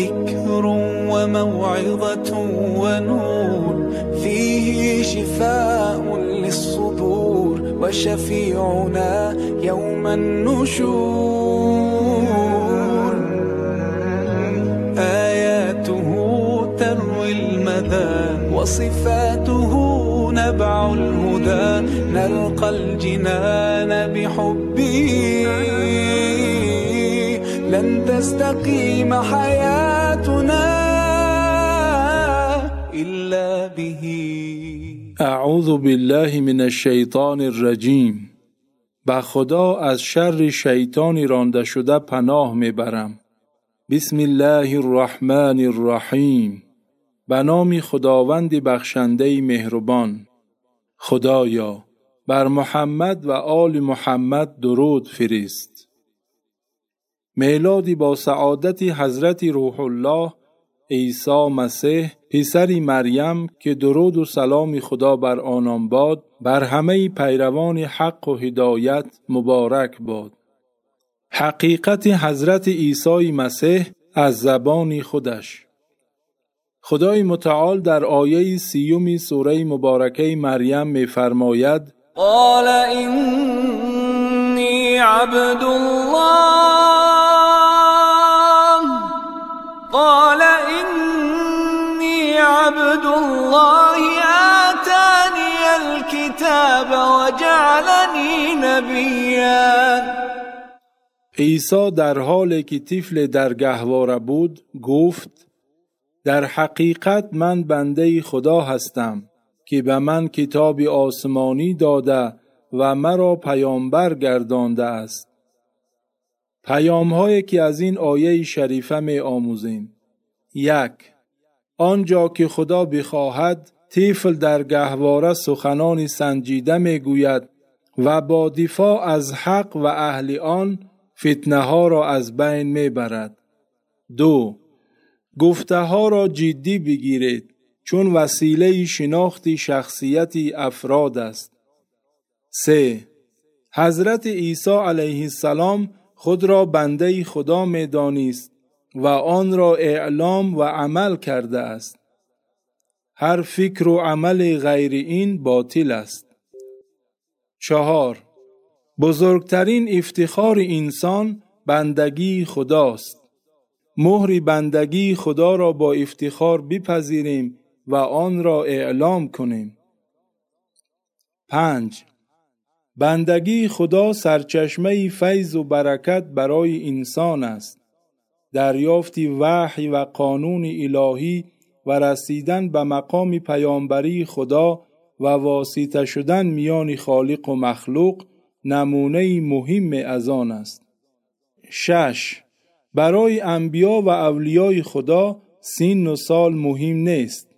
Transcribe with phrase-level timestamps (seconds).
[0.00, 0.66] ذكر
[1.12, 2.30] وموعظة
[2.80, 3.90] ونور.
[4.22, 11.50] فيه شفاء للصدور وشفيعنا يوم النشور.
[14.98, 16.08] آياته
[16.78, 18.14] تروي المدى
[18.54, 19.72] وصفاته
[20.32, 21.86] نبع الهدى.
[22.12, 25.09] نلقى الجنان بحبه
[27.80, 30.66] لن تستقيم حياتنا
[32.94, 34.02] إلا به.
[35.20, 38.30] اعوذ بالله من الشیطان الرجیم
[39.06, 43.20] به خدا از شر شیطانی رانده شده پناه می‌برم.
[43.90, 46.62] بسم الله الرحمن الرحیم.
[47.28, 50.26] به نام خداوند بخشنده مهربان.
[50.98, 51.84] خدایا
[52.26, 55.79] بر محمد و آل محمد درود فرست
[57.36, 60.32] میلادی با سعادت حضرت روح الله
[60.90, 67.78] عیسی مسیح پسری مریم که درود و سلام خدا بر آنان باد بر همه پیروان
[67.78, 70.32] حق و هدایت مبارک باد.
[71.30, 75.66] حقیقت حضرت عیسی مسیح از زبان خودش.
[76.82, 81.82] خدای متعال در آیه سیوم سوره مبارکه مریم میفرماید
[82.14, 83.90] قال إني
[84.96, 85.62] عبد
[96.60, 100.00] الكتاب وجعلني نبيا.
[101.38, 105.46] عیسی در حالی که طفل در گهواره بود گفت
[106.24, 109.22] در حقیقت من بنده خدا هستم
[109.66, 112.32] که به من کتاب آسمانی داده
[112.72, 115.28] و مرا پیامبر گردانده است.
[116.64, 119.96] پیام هایی که از این آیه شریفه می آموزیم.
[120.54, 120.92] یک
[121.78, 127.48] آنجا که خدا بخواهد طفل در گهواره سخنان سنجیده می گوید
[127.98, 130.78] و با دفاع از حق و اهل آن
[131.18, 133.36] فتنه ها را از بین می برد.
[134.16, 134.58] دو
[135.38, 141.52] گفته ها را جدی بگیرید چون وسیله شناخت شخصیت افراد است.
[142.50, 143.06] 3.
[143.74, 148.52] حضرت عیسی علیه السلام خود را بنده خدا می دانست
[148.94, 151.99] و آن را اعلام و عمل کرده است.
[153.22, 156.26] هر فکر و عمل غیر این باطل است.
[157.58, 158.18] چهار
[159.00, 163.16] بزرگترین افتخار انسان بندگی خداست.
[163.96, 169.76] مهر بندگی خدا را با افتخار بپذیریم و آن را اعلام کنیم.
[171.48, 172.04] پنج
[172.96, 177.80] بندگی خدا سرچشمه فیض و برکت برای انسان است.
[178.52, 181.44] دریافت وحی و قانون الهی
[181.90, 184.82] و رسیدن به مقام پیامبری خدا
[185.20, 188.24] و واسطه شدن میان خالق و مخلوق
[188.64, 190.82] نمونه مهم از آن است.
[191.70, 192.42] شش
[192.94, 197.48] برای انبیا و اولیای خدا سین و سال مهم نیست.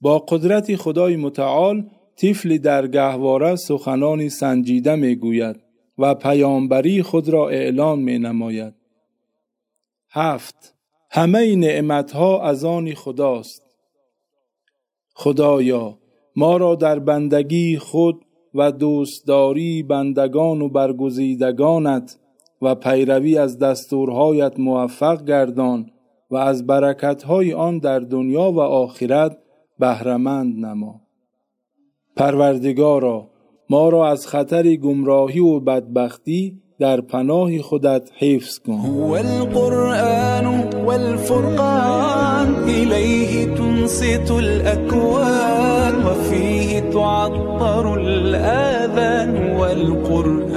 [0.00, 5.56] با قدرت خدای متعال طفل در گهواره سخنان سنجیده می گوید
[5.98, 8.74] و پیامبری خود را اعلان می نماید.
[10.10, 10.73] هفت
[11.16, 13.62] همه نعمتها از آن خداست.
[15.14, 15.98] خدایا
[16.36, 22.18] ما را در بندگی خود و دوستداری بندگان و برگزیدگانت
[22.62, 25.90] و پیروی از دستورهایت موفق گردان
[26.30, 29.38] و از برکتهای آن در دنیا و آخرت
[29.78, 31.00] بهرمند نما
[32.16, 33.30] پروردگارا
[33.70, 38.72] ما را از خطر گمراهی و بدبختی در پناه خودت حفظ کن.
[38.72, 40.46] هو القرآن
[40.84, 50.48] والفرقان إليه تنصت الأكوان وفيه تعطر الآذان والقرآن.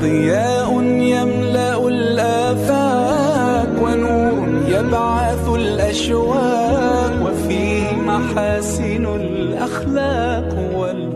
[0.00, 11.13] ضياء يملأ الآفاق ونور يبعث الأشواق وفيه محاسن الأخلاق والقرآن